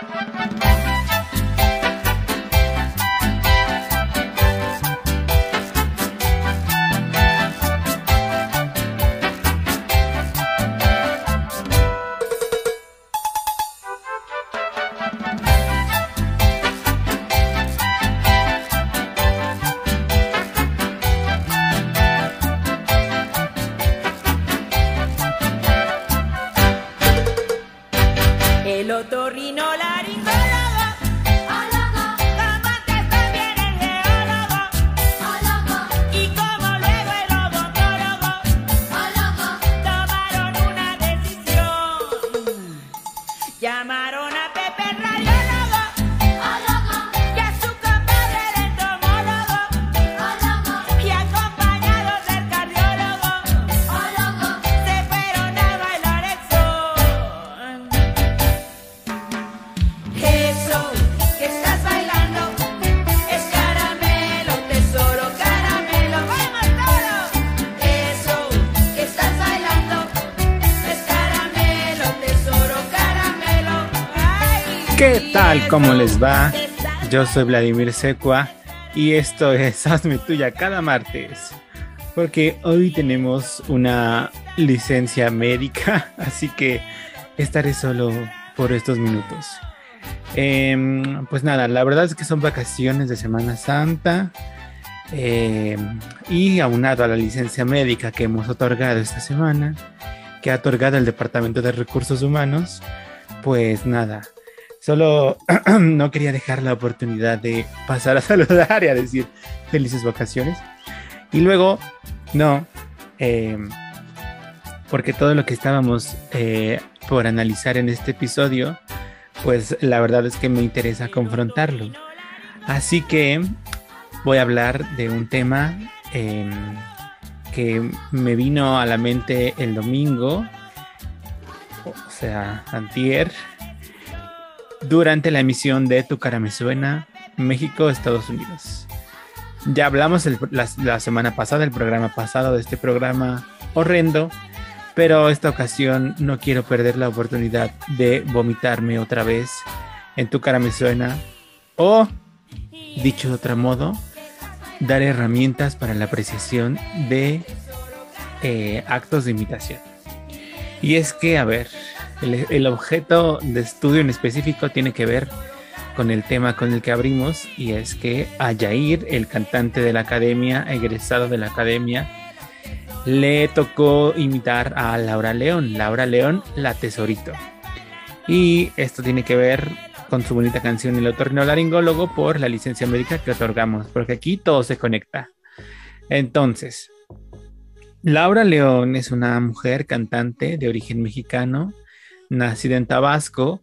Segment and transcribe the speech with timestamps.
[0.00, 0.67] Thank you.
[75.70, 76.52] ¿Cómo les va?
[77.08, 78.48] Yo soy Vladimir Secua
[78.96, 81.52] y esto es Hazme Tuya cada martes.
[82.16, 86.80] Porque hoy tenemos una licencia médica, así que
[87.36, 88.10] estaré solo
[88.56, 89.46] por estos minutos.
[90.34, 94.32] Em, pues nada, la verdad es que son vacaciones de Semana Santa.
[95.12, 99.76] Em, y aunado a la licencia médica que hemos otorgado esta semana,
[100.42, 102.82] que ha otorgado el Departamento de Recursos Humanos,
[103.44, 104.22] pues nada,
[104.88, 105.36] Solo
[105.80, 109.26] no quería dejar la oportunidad de pasar a saludar y a decir
[109.70, 110.56] felices vacaciones.
[111.30, 111.78] Y luego,
[112.32, 112.66] no,
[113.18, 113.68] em,
[114.90, 118.78] porque todo lo que estábamos eh, por analizar en este episodio,
[119.44, 121.92] pues la verdad es que me interesa confrontarlo.
[122.66, 123.42] Así que
[124.24, 125.78] voy a hablar de un tema
[126.14, 126.50] em,
[127.54, 130.48] que me vino a la mente el domingo,
[131.84, 133.30] o sea, antier,
[134.82, 138.86] durante la emisión de Tu cara me suena, México, Estados Unidos.
[139.66, 144.30] Ya hablamos la, semana pasada, el programa pasado de este programa horrendo,
[144.94, 149.50] pero esta ocasión no quiero perder la oportunidad de vomitarme otra vez
[150.16, 151.16] en Tu cara me suena
[151.76, 152.08] o,
[153.02, 153.92] dicho de otro modo,
[154.80, 156.78] dar herramientas para la apreciación
[157.08, 157.42] de
[158.42, 159.80] eh, actos de imitación.
[160.80, 161.68] Y es que, a ver,
[162.22, 165.28] el, objeto de estudio en específico tiene que ver
[165.96, 169.92] con el tema con el que abrimos y es que a Yair, el cantante de
[169.92, 172.08] la academia, egresado de la academia,
[173.04, 177.32] le tocó imitar a Laura León, Laura León, la tesorito.
[178.26, 179.68] Y esto tiene que ver
[180.10, 184.62] con su bonita canción El otorrinolaringólogo por la licencia médica que otorgamos, porque aquí todo
[184.62, 185.30] se conecta.
[186.10, 186.90] Entonces,
[188.02, 191.72] Laura León es una mujer cantante de origen mexicano
[192.30, 193.62] nacida en Tabasco,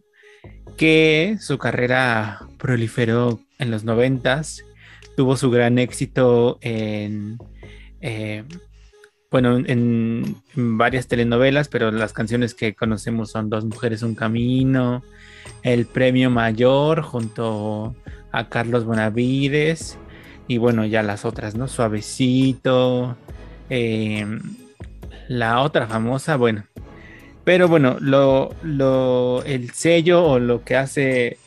[0.76, 4.64] que su carrera proliferó en los noventas,
[5.16, 7.38] tuvo su gran éxito en,
[8.00, 8.44] eh,
[9.30, 15.02] bueno, en, varias telenovelas, pero las canciones que conocemos son Dos Mujeres, Un Camino,
[15.62, 17.94] El Premio Mayor junto
[18.32, 19.98] a Carlos Bonavides
[20.48, 21.66] y bueno, ya las otras, ¿no?
[21.66, 23.16] Suavecito,
[23.68, 24.26] eh,
[25.28, 26.64] la otra famosa, bueno,
[27.46, 31.38] pero bueno, lo, el sello o lo que hace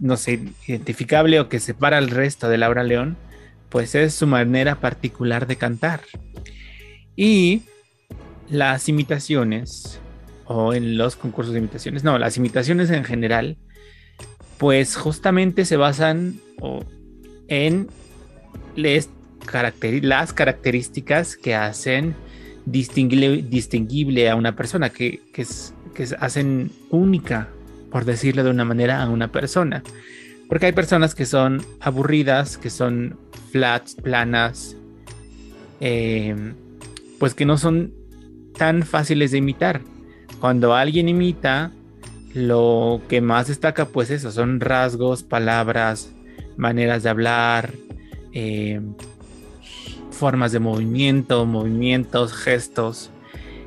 [0.00, 3.18] no sé, identificable o que separa al resto de Laura León,
[3.68, 6.00] pues es su manera particular de cantar.
[7.16, 7.64] Y
[8.48, 10.00] las imitaciones,
[10.46, 13.58] o en los concursos de imitaciones, no, las imitaciones en general,
[14.56, 16.40] pues justamente se basan
[17.48, 17.88] en
[18.74, 19.10] les,
[20.00, 22.16] las características que hacen
[22.70, 25.46] distinguible, distinguible a una persona, que, que,
[26.18, 27.48] hacen única,
[27.90, 29.82] por decirlo de una manera, a una persona.
[30.48, 33.18] Porque hay personas que son aburridas, que son
[33.50, 34.76] flats, planas,
[35.80, 36.54] em,
[37.18, 37.92] pues que no son
[38.56, 39.80] tan fáciles de imitar.
[40.40, 41.72] Cuando alguien imita,
[42.34, 46.12] lo que más destaca, pues eso, son rasgos, palabras,
[46.56, 47.72] maneras de hablar,
[48.32, 48.80] eh,
[50.18, 53.10] formas de movimiento, movimientos, gestos.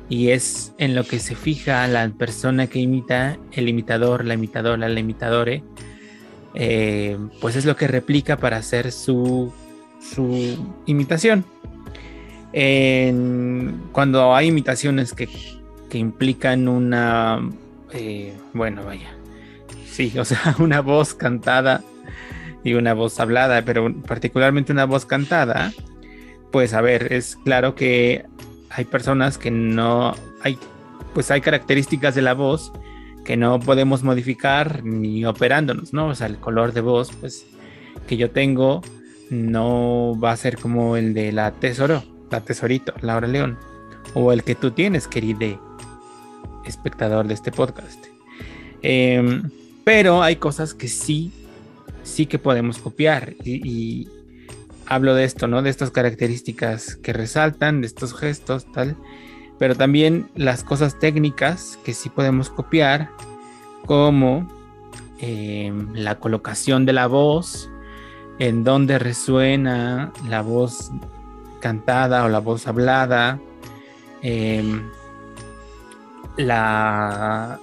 [0.08, 4.88] Y es en lo que se fija la persona que imita, el imitador, la imitadora,
[4.88, 5.64] la imitadore.
[6.54, 9.52] Eh, pues es lo que replica para hacer su,
[10.00, 11.44] su imitación.
[13.92, 15.28] cuando hay imitaciones que,
[15.94, 17.50] implican una,
[17.92, 19.14] eh, bueno, vaya,
[19.86, 21.82] sí, o sea, una voz cantada
[22.64, 25.72] y una voz hablada, pero particularmente una voz cantada,
[26.52, 28.24] pues a ver, es claro que
[28.70, 30.58] hay personas que no hay,
[31.14, 32.72] pues hay características de la voz
[33.24, 36.08] que no podemos modificar ni operándonos, ¿no?
[36.08, 37.46] O sea, el color de voz, pues,
[38.06, 38.82] que yo tengo
[39.30, 43.58] no va a ser como el de la tesoro, la tesorito, Laura León,
[44.14, 45.58] o el que tú tienes, querido
[46.66, 48.04] espectador de este podcast.
[48.82, 49.50] Em,
[49.84, 51.32] pero hay cosas que sí,
[52.02, 54.08] sí que podemos copiar y,
[54.86, 55.62] hablo de esto, ¿no?
[55.62, 58.96] De estas características que resaltan, de estos gestos, tal,
[59.58, 63.10] pero también las cosas técnicas que sí podemos copiar,
[63.86, 64.48] como
[65.18, 67.70] em, la colocación de la voz,
[68.38, 70.90] en donde resuena la voz
[71.60, 73.38] cantada o la voz hablada,
[74.22, 74.82] em,
[76.36, 77.60] la,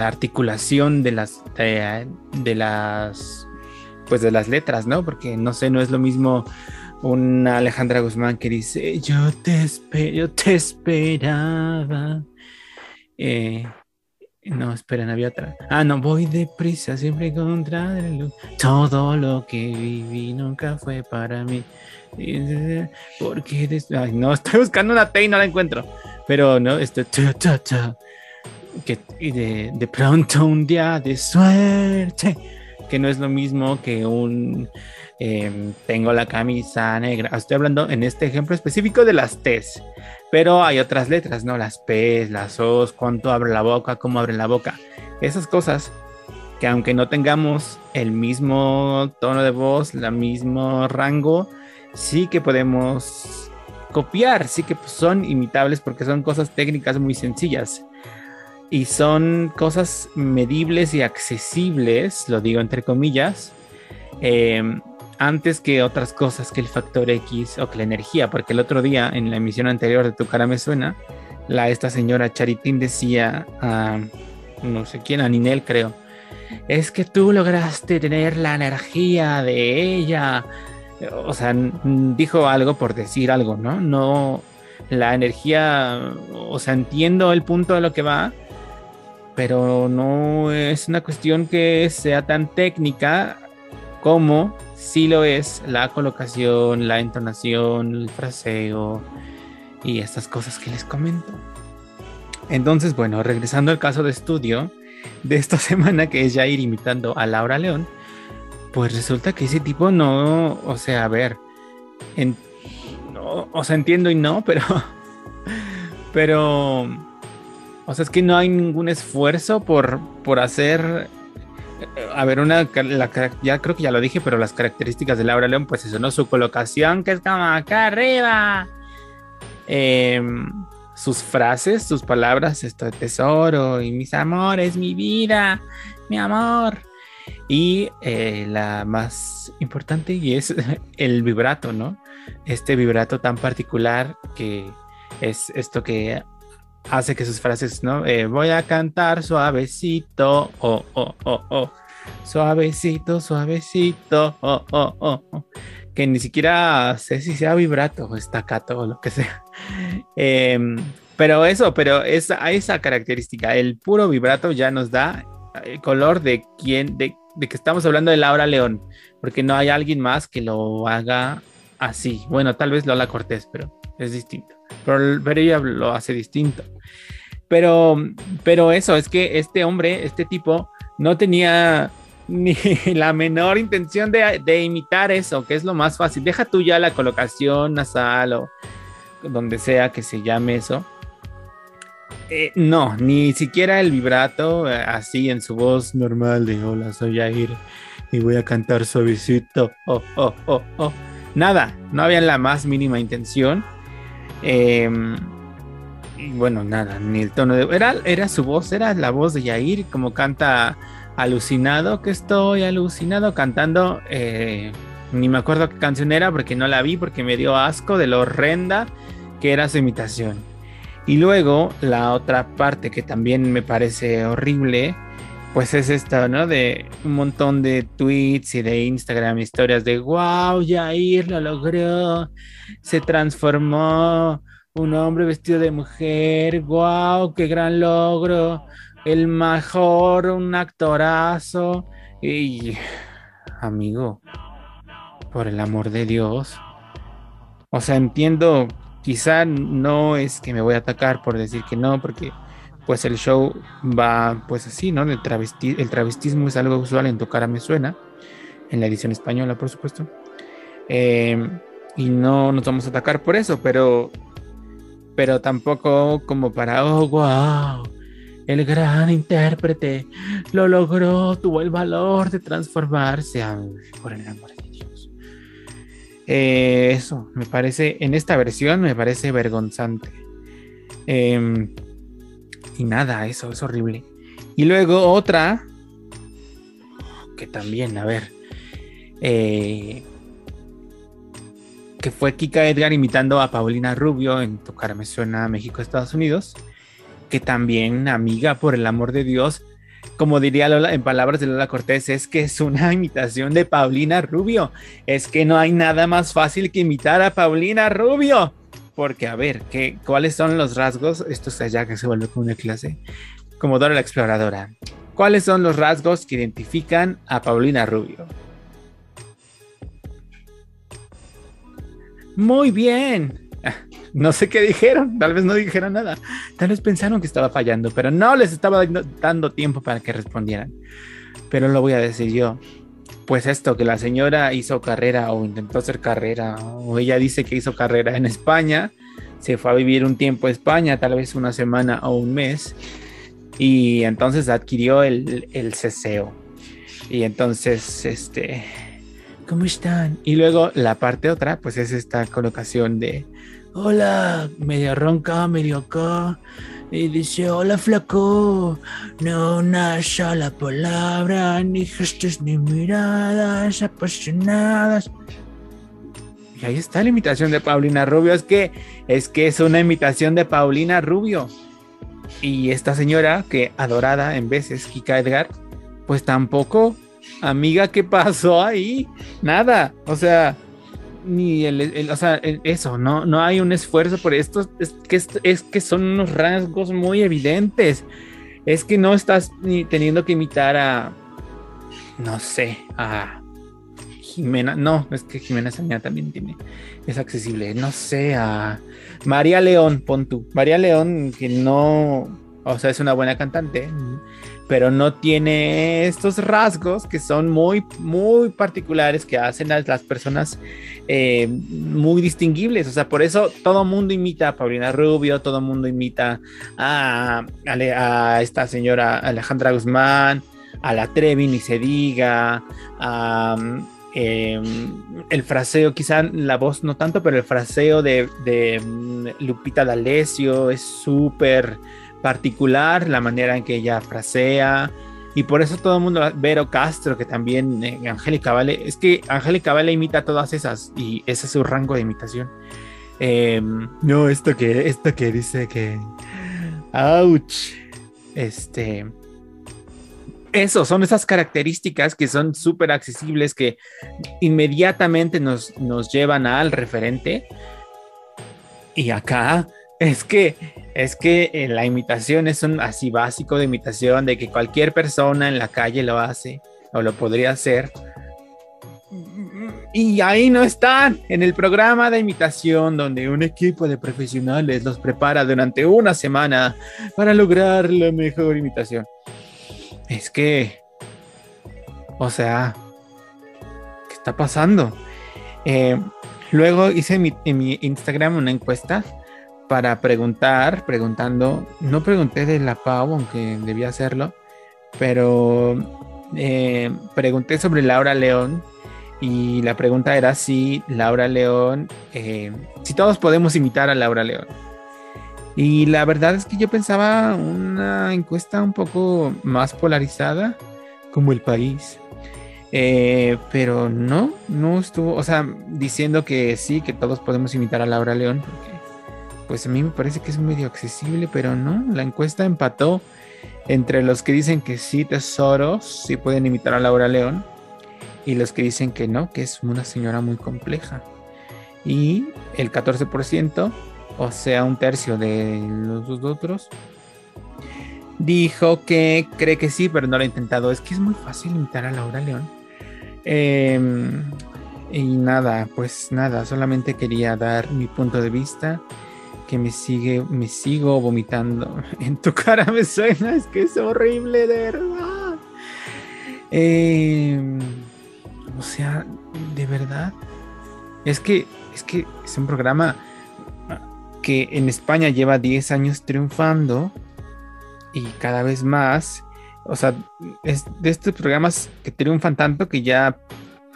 [0.00, 3.46] articulación de las, de, las,
[4.08, 5.04] pues de las letras, ¿no?
[5.04, 6.44] Porque no sé, no es lo mismo
[7.02, 12.22] una Alejandra Guzmán que dice, yo te, yo te esperaba.
[13.18, 13.64] Eh,
[14.44, 15.56] no, esperen, había otra.
[15.68, 21.62] Ah, no, voy deprisa, siempre contra el Todo lo que viví nunca fue para mí.
[23.18, 23.82] Porque.
[24.12, 25.84] No, estoy buscando una T y no la encuentro.
[26.28, 27.04] Pero no, esto.
[28.84, 32.55] Que de, de pronto un día de suerte.
[32.88, 34.68] Que no es lo mismo que un.
[35.18, 37.36] Em, tengo la camisa negra.
[37.36, 39.82] Estoy hablando en este ejemplo específico de las T's.
[40.30, 41.56] Pero hay otras letras, ¿no?
[41.56, 44.74] Las P's, las O's, cuánto abre la boca, cómo abre la boca.
[45.20, 45.90] Esas cosas
[46.60, 51.48] que aunque no tengamos el mismo tono de voz, el mismo rango,
[51.94, 53.50] sí que podemos
[53.92, 57.85] copiar, sí que son imitables porque son cosas técnicas muy sencillas
[58.70, 63.52] y son cosas medibles y accesibles, lo digo entre comillas,
[64.20, 64.80] em,
[65.18, 68.82] antes que otras cosas que el factor X o que la energía, porque el otro
[68.82, 70.96] día en la emisión anterior de Tu cara me suena,
[71.48, 73.98] la, esta señora Charitín decía a
[74.62, 75.94] no sé quién, a Ninel creo,
[76.68, 80.44] es que tú lograste tener la energía de ella
[81.24, 83.80] o sea, dijo algo por decir algo, ¿no?
[83.80, 84.42] No,
[84.90, 88.32] la energía, o sea, entiendo el punto de lo que va,
[89.36, 93.38] pero no es una cuestión que sea tan técnica
[94.02, 99.02] como sí lo es la colocación, la entonación, el fraseo
[99.84, 101.32] y estas cosas que les comento.
[102.48, 104.70] Entonces, bueno, regresando al caso de estudio
[105.22, 107.86] de esta semana que es ya ir imitando a Laura León,
[108.72, 111.36] pues resulta que ese tipo no, o sea, a ver,
[113.52, 114.62] o sea, entiendo y no, pero,
[116.12, 116.88] pero,
[117.86, 121.08] o sea, es que no hay ningún esfuerzo por, por hacer,
[122.14, 122.68] a ver, una,
[123.42, 126.10] ya creo que ya lo dije, pero las características de Laura León, pues eso, ¿no?
[126.10, 128.68] Su colocación, que es como acá arriba.
[129.68, 130.66] Em,
[130.96, 135.60] sus frases, sus palabras, esto tesoro y mis amores, mi vida,
[136.08, 136.78] mi amor.
[137.48, 140.54] Y eh, la más importante y es
[140.96, 141.96] el vibrato, ¿no?
[142.44, 144.68] Este vibrato tan particular que
[145.20, 146.24] es esto que
[146.90, 148.06] hace que sus frases, ¿no?
[148.06, 151.72] Eh, voy a cantar suavecito, oh, oh, oh, oh,
[152.24, 155.46] suavecito, suavecito, oh, oh, oh, oh.
[155.94, 159.42] Que ni siquiera sé si sea vibrato o estacato o lo que sea.
[160.16, 160.76] Em,
[161.16, 165.24] pero eso, pero esa, esa característica, el puro vibrato ya nos da
[165.64, 168.82] el color de quién, de de que estamos hablando de Laura León,
[169.20, 171.42] porque no hay alguien más que lo haga
[171.78, 172.24] así.
[172.28, 174.55] Bueno, tal vez Lola Cortés, pero es distinto.
[174.84, 176.62] Pero, ella lo hace distinto.
[177.48, 177.96] Pero,
[178.42, 181.90] pero eso, es que este hombre, este tipo, no tenía
[182.28, 182.56] ni
[182.94, 186.24] la menor intención de, de, imitar eso, que es lo más fácil.
[186.24, 188.50] Deja tú ya la colocación nasal o
[189.22, 190.84] donde sea que se llame eso.
[192.28, 197.16] Eh, no, ni siquiera el vibrato, eh, así en su voz normal de hola, soy
[197.16, 197.50] Jair
[198.10, 199.70] y voy a cantar suavecito.
[199.86, 200.92] Oh, oh, oh, oh.
[201.34, 203.64] Nada, no había la más mínima intención.
[204.42, 205.16] Em,
[206.34, 207.74] bueno, nada, ni el tono de.
[207.74, 210.76] Era, era su voz, era la voz de Jair, como canta
[211.16, 214.00] alucinado, que estoy alucinado cantando.
[214.08, 214.72] Eh,
[215.12, 218.06] ni me acuerdo qué canción era porque no la vi, porque me dio asco de
[218.06, 218.86] lo horrenda
[219.40, 220.36] que era su imitación.
[221.06, 224.96] Y luego la otra parte que también me parece horrible,
[225.56, 226.46] pues es esta, ¿no?
[226.46, 232.28] De un montón de tweets y de Instagram historias de, wow, Jair lo logró,
[232.82, 234.42] se transformó,
[234.74, 238.66] un hombre vestido de mujer, wow, qué gran logro,
[239.06, 241.86] el mejor, un actorazo.
[242.20, 242.76] Y,
[243.62, 244.20] amigo,
[245.32, 246.60] por el amor de Dios.
[247.70, 248.68] O sea, entiendo,
[249.02, 252.30] quizá no es que me voy a atacar por decir que no, porque
[252.86, 253.52] pues el show
[253.84, 255.02] va pues así, ¿no?
[255.02, 255.18] El,
[255.78, 257.96] el travestismo es algo usual en Tu cara me suena,
[258.70, 260.08] en la edición española, por supuesto.
[260.88, 261.58] Em,
[261.96, 264.10] y no nos vamos a atacar por eso, pero,
[265.16, 267.82] pero tampoco como para, oh, wow,
[268.46, 270.06] el gran intérprete
[270.52, 273.44] lo logró, tuvo el valor de transformarse.
[274.00, 275.10] por el amor de Dios.
[276.28, 280.10] Eh, eso, me parece, en esta versión me parece vergonzante.
[281.08, 281.68] Eh,
[282.78, 284.04] y nada, eso es horrible.
[284.56, 285.64] Y luego otra,
[287.36, 288.32] que también, a ver,
[289.20, 290.02] eh,
[292.00, 296.54] que fue Kika Edgar imitando a Paulina Rubio en Tocar Me Suena México, Estados Unidos,
[297.30, 299.62] que también, amiga, por el amor de Dios,
[300.16, 304.22] como diría Lola, en palabras de Lola Cortés, es que es una imitación de Paulina
[304.22, 304.72] Rubio.
[305.06, 308.54] Es que no hay nada más fácil que imitar a Paulina Rubio.
[308.96, 311.20] Porque, a ver, ¿qué, ¿cuáles son los rasgos?
[311.28, 312.98] Esto es allá que se vuelve como una clase.
[313.58, 314.70] Como Dora la Exploradora.
[315.14, 318.26] ¿Cuáles son los rasgos que identifican a Paulina Rubio?
[322.34, 323.50] Muy bien.
[324.14, 326.16] No sé qué dijeron, tal vez no dijeron nada.
[326.56, 328.82] Tal vez pensaron que estaba fallando, pero no les estaba
[329.20, 330.72] dando tiempo para que respondieran.
[331.50, 332.58] Pero lo voy a decir yo
[333.26, 337.56] pues esto, que la señora hizo carrera o intentó hacer carrera, o ella dice que
[337.56, 338.92] hizo carrera en España,
[339.40, 342.74] se fue a vivir un tiempo a España, tal vez una semana o un mes,
[343.58, 346.32] y entonces adquirió el, el ceseo.
[347.10, 348.64] Y entonces, este,
[349.48, 350.18] ¿cómo están?
[350.24, 353.26] Y luego la parte otra, pues es esta colocación de,
[353.76, 356.38] hola, medio ronca, medio acá
[356.90, 358.78] y dice, hola flaco,
[359.20, 365.10] no una sola palabra, ni gestos ni miradas apasionadas.
[366.60, 368.72] Y ahí está la imitación de Paulina Rubio, es que
[369.08, 371.48] es que es una imitación de Paulina Rubio.
[372.40, 375.48] Y esta señora, que adorada en veces, Kika Edgar,
[376.06, 376.96] pues tampoco,
[377.42, 379.06] amiga, ¿qué pasó ahí?
[379.42, 380.56] Nada, o sea,
[381.26, 385.62] ni el, o sea, eso, no, no hay un esfuerzo por esto, es que, es,
[385.62, 388.04] que son unos rasgos muy evidentes.
[388.64, 391.12] Es que no estás ni teniendo que imitar a,
[392.18, 393.40] no sé, a
[394.20, 396.56] Jimena, no, es que Jimena Saña también tiene,
[397.06, 398.80] es accesible, no sé, a
[399.24, 402.28] María León, pon tú, María León, que no,
[402.68, 403.88] o sea, es una buena cantante,
[404.66, 410.58] pero no tiene estos rasgos que son muy, muy particulares que hacen a las personas
[411.06, 412.88] eh, muy distinguibles.
[412.88, 416.40] O sea, por eso todo mundo imita a Paulina Rubio, todo mundo imita
[416.76, 420.42] a, a, esta señora Alejandra Guzmán,
[420.82, 422.64] a la Trevi, ni se diga,
[422.98, 423.56] a,
[424.12, 429.84] em, el fraseo, quizá la voz no tanto, pero el fraseo de, de mm, Lupita
[429.84, 431.78] D'Alessio es súper
[432.26, 434.90] particular, la manera en que ella frasea.
[435.36, 439.20] Y por eso todo el mundo, Vero Castro, que también, eh, Angélica Vale, es que
[439.28, 442.50] Angélica Vale imita todas esas y ese es su rango de imitación.
[443.20, 446.00] Em, no, esto que, esto que dice que.
[446.92, 447.52] ¡Auch!
[448.34, 449.06] Este.
[450.50, 453.78] Eso, son esas características que son súper accesibles, que
[454.40, 457.46] inmediatamente nos, nos llevan al referente.
[458.96, 459.68] Y acá
[460.00, 460.56] es que,
[460.96, 465.46] es que eh, la imitación es un así básico de imitación, de que cualquier persona
[465.46, 466.62] en la calle lo hace
[466.94, 467.92] o lo podría hacer.
[469.92, 474.98] Y ahí no están, en el programa de imitación donde un equipo de profesionales los
[474.98, 476.74] prepara durante una semana
[477.14, 479.04] para lograr la mejor imitación.
[480.08, 480.80] Es que,
[482.18, 482.74] o sea,
[484.08, 484.96] ¿qué está pasando?
[485.66, 486.00] Eh,
[486.52, 489.04] luego hice en mi Instagram una encuesta
[489.68, 494.32] para preguntar, preguntando, no pregunté de la Pau, aunque debía hacerlo,
[494.98, 495.76] pero
[496.36, 498.62] eh, pregunté sobre Laura León
[499.20, 504.46] y la pregunta era si Laura León, eh, si todos podemos imitar a Laura León.
[505.56, 510.56] Y la verdad es que yo pensaba una encuesta un poco más polarizada,
[511.12, 511.98] como el país.
[512.72, 517.86] Eh, pero no, no estuvo, o sea, diciendo que sí, que todos podemos imitar a
[517.86, 518.75] Laura León, porque
[519.46, 523.00] pues a mí me parece que es medio accesible, pero no, la encuesta empató
[523.68, 527.44] entre los que dicen que sí, tesoros, sí pueden imitar a Laura León,
[528.24, 531.02] y los que dicen que no, que es una señora muy compleja.
[531.84, 533.72] Y el 14%,
[534.18, 536.68] o sea, un tercio de los dos otros,
[538.18, 540.72] dijo que cree que sí, pero no lo ha intentado.
[540.72, 542.48] Es que es muy fácil imitar a Laura León.
[543.24, 544.24] Em,
[544.90, 548.80] y nada, pues nada, solamente quería dar mi punto de vista.
[549.46, 551.82] Que me sigue, me sigo vomitando.
[552.00, 555.36] En tu cara me suena, es que es horrible, de verdad.
[556.50, 557.58] Em,
[558.58, 559.06] o sea,
[559.54, 560.12] de verdad.
[561.04, 562.96] Es que, es que es un programa
[564.22, 566.90] que en España lleva 10 años triunfando
[567.92, 569.22] y cada vez más.
[569.64, 569.94] O sea,
[570.42, 573.18] es de estos programas que triunfan tanto que ya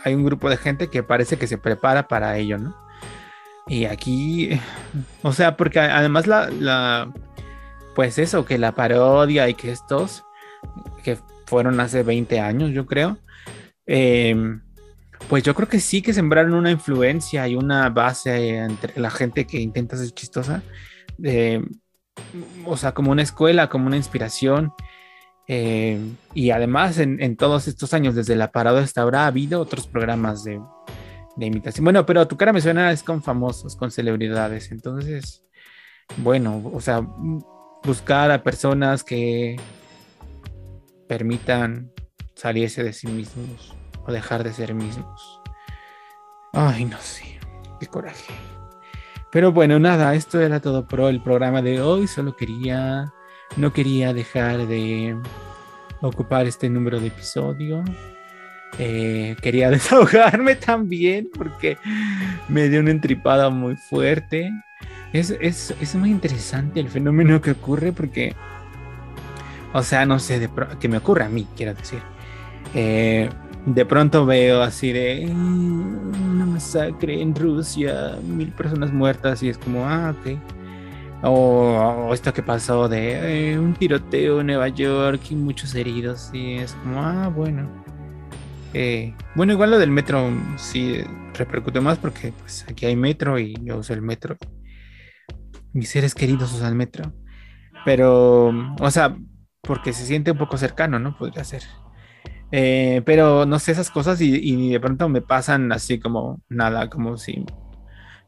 [0.02, 2.74] hay un grupo de gente que parece que se prepara para ello, ¿no?
[3.66, 4.50] Y aquí,
[5.22, 7.12] o sea, porque además la, la
[7.94, 10.24] pues eso, que la parodia y que estos,
[11.04, 13.18] que fueron hace 20 años, yo creo,
[13.86, 14.34] eh,
[15.28, 19.46] pues yo creo que sí que sembraron una influencia y una base entre la gente
[19.46, 20.62] que intenta ser chistosa.
[22.66, 24.72] o sea, como una escuela, como una inspiración.
[25.46, 25.98] Eh,
[26.34, 30.44] y además, en, todos estos años, desde la parada hasta ahora, ha habido otros programas
[30.44, 30.60] de,
[31.80, 34.70] Bueno, pero tu cara me suena es con famosos, con celebridades.
[34.70, 35.44] Entonces,
[36.18, 37.00] bueno, o sea,
[37.82, 39.56] buscar a personas que
[41.08, 41.90] permitan
[42.34, 43.74] salirse de sí mismos
[44.06, 45.40] o dejar de ser mismos.
[46.52, 47.38] Ay, no sé,
[47.78, 48.34] qué coraje.
[49.32, 52.08] Pero bueno, nada, esto era todo por el programa de hoy.
[52.08, 53.12] Solo quería,
[53.56, 55.16] no quería dejar de
[56.00, 57.84] ocupar este número de episodio.
[58.78, 61.76] Eh, quería desahogarme también porque
[62.48, 64.50] me dio una entripada muy fuerte.
[65.12, 68.34] Es, es, es muy interesante el fenómeno que ocurre porque,
[69.72, 70.48] o sea, no sé,
[70.78, 72.00] que me ocurre a mí, quiero decir.
[72.74, 73.28] Eh,
[73.66, 79.86] de pronto veo así de una masacre en Rusia, mil personas muertas y es como,
[79.86, 80.38] ah, ok.
[81.22, 86.54] O, esto que pasó de eh, un tiroteo en Nueva York y muchos heridos y
[86.54, 87.79] es como, ah, bueno.
[88.72, 91.02] Eh, bueno, igual lo del metro sí
[91.34, 94.36] repercute más porque pues aquí hay metro y yo uso el metro.
[95.72, 97.12] Mis seres queridos usan metro.
[97.84, 99.16] Pero, o sea,
[99.62, 101.16] porque se siente un poco cercano, ¿no?
[101.16, 101.62] Podría ser.
[102.52, 107.16] Eh, pero no sé esas cosas y, de pronto me pasan así como nada, como
[107.16, 107.44] si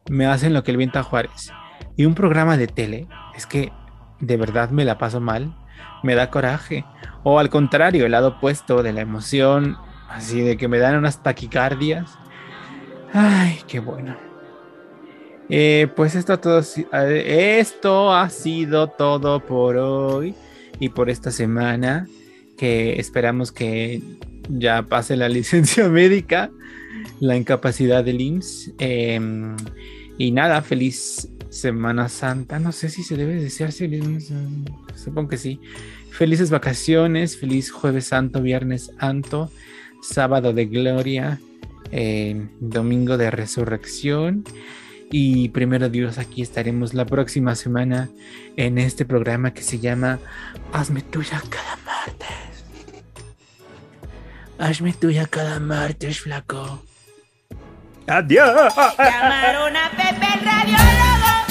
[0.09, 1.53] me hacen lo que el viento a Juárez.
[1.97, 3.73] Y un programa de tele, es que
[4.21, 5.55] de verdad me la paso mal,
[6.03, 6.85] me da coraje.
[7.25, 9.77] O al contrario, el lado opuesto de la emoción,
[10.13, 12.11] así de que me dan unas taquicardias.
[13.13, 14.17] Ay, qué bueno.
[15.49, 20.35] Eh, pues esto, todo, esto ha sido todo por hoy
[20.81, 22.07] y por esta semana
[22.57, 24.01] que esperamos que
[24.49, 26.51] ya pase la licencia médica,
[27.21, 28.73] la incapacidad del IMSS.
[28.79, 29.57] Em,
[30.19, 32.59] y nada, feliz Semana Santa.
[32.59, 33.91] No sé si se debe desearse,
[34.95, 35.61] supongo que sí.
[36.11, 39.51] Felices vacaciones, feliz Jueves Santo, Viernes Santo,
[40.03, 41.41] Sábado de Gloria,
[41.91, 44.45] em, Domingo de Resurrección.
[45.11, 48.09] Y primero Dios, aquí estaremos la próxima semana
[48.57, 50.19] en este programa que se llama
[50.73, 52.65] Hazme tuya cada martes.
[54.59, 56.83] Hazme tuya cada martes, flaco.
[58.07, 58.75] Adiós.
[58.99, 61.42] Llamaron a Pepe el radiólogo.